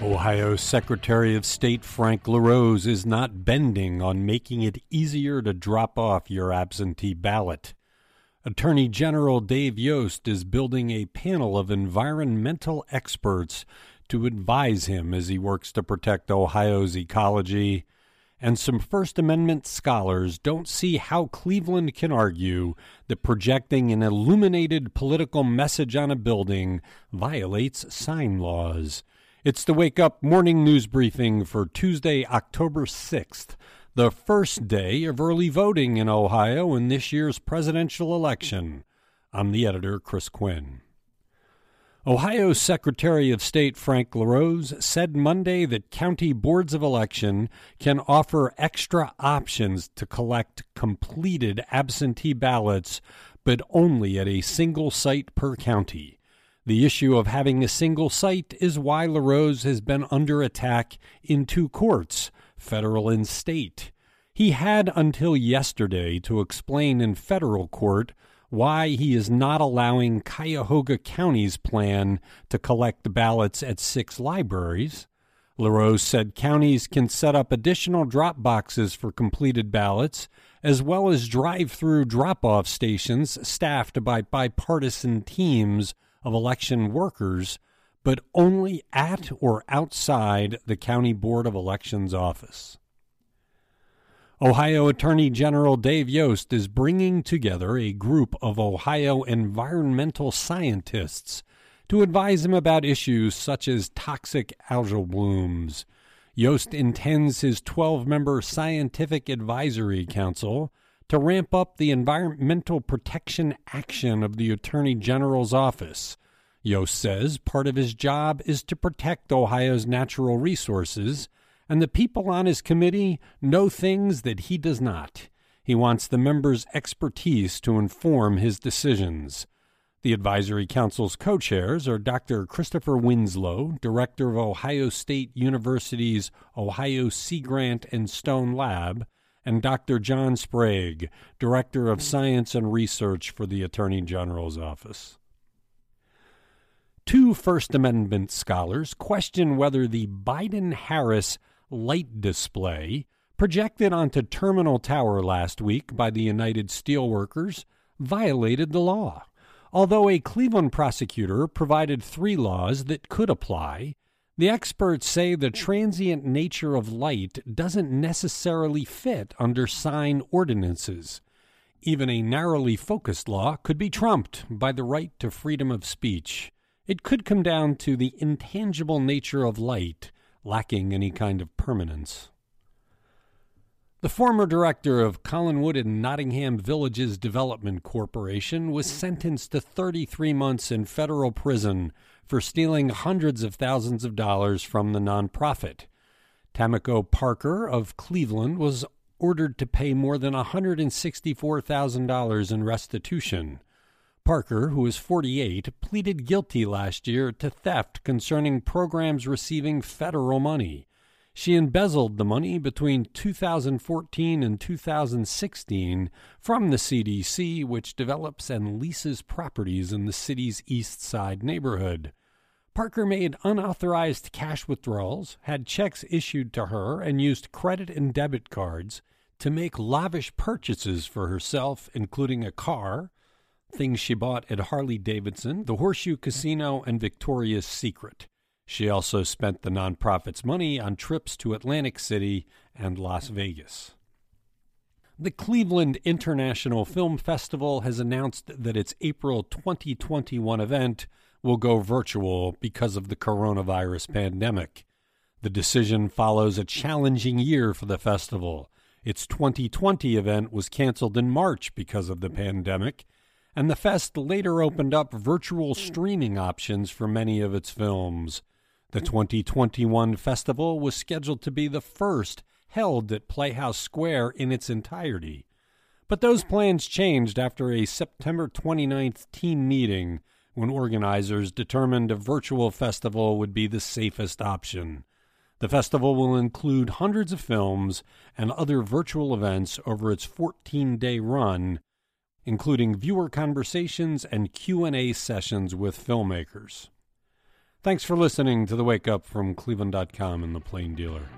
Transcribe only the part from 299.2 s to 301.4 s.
from Cleveland.com and the Plain Dealer.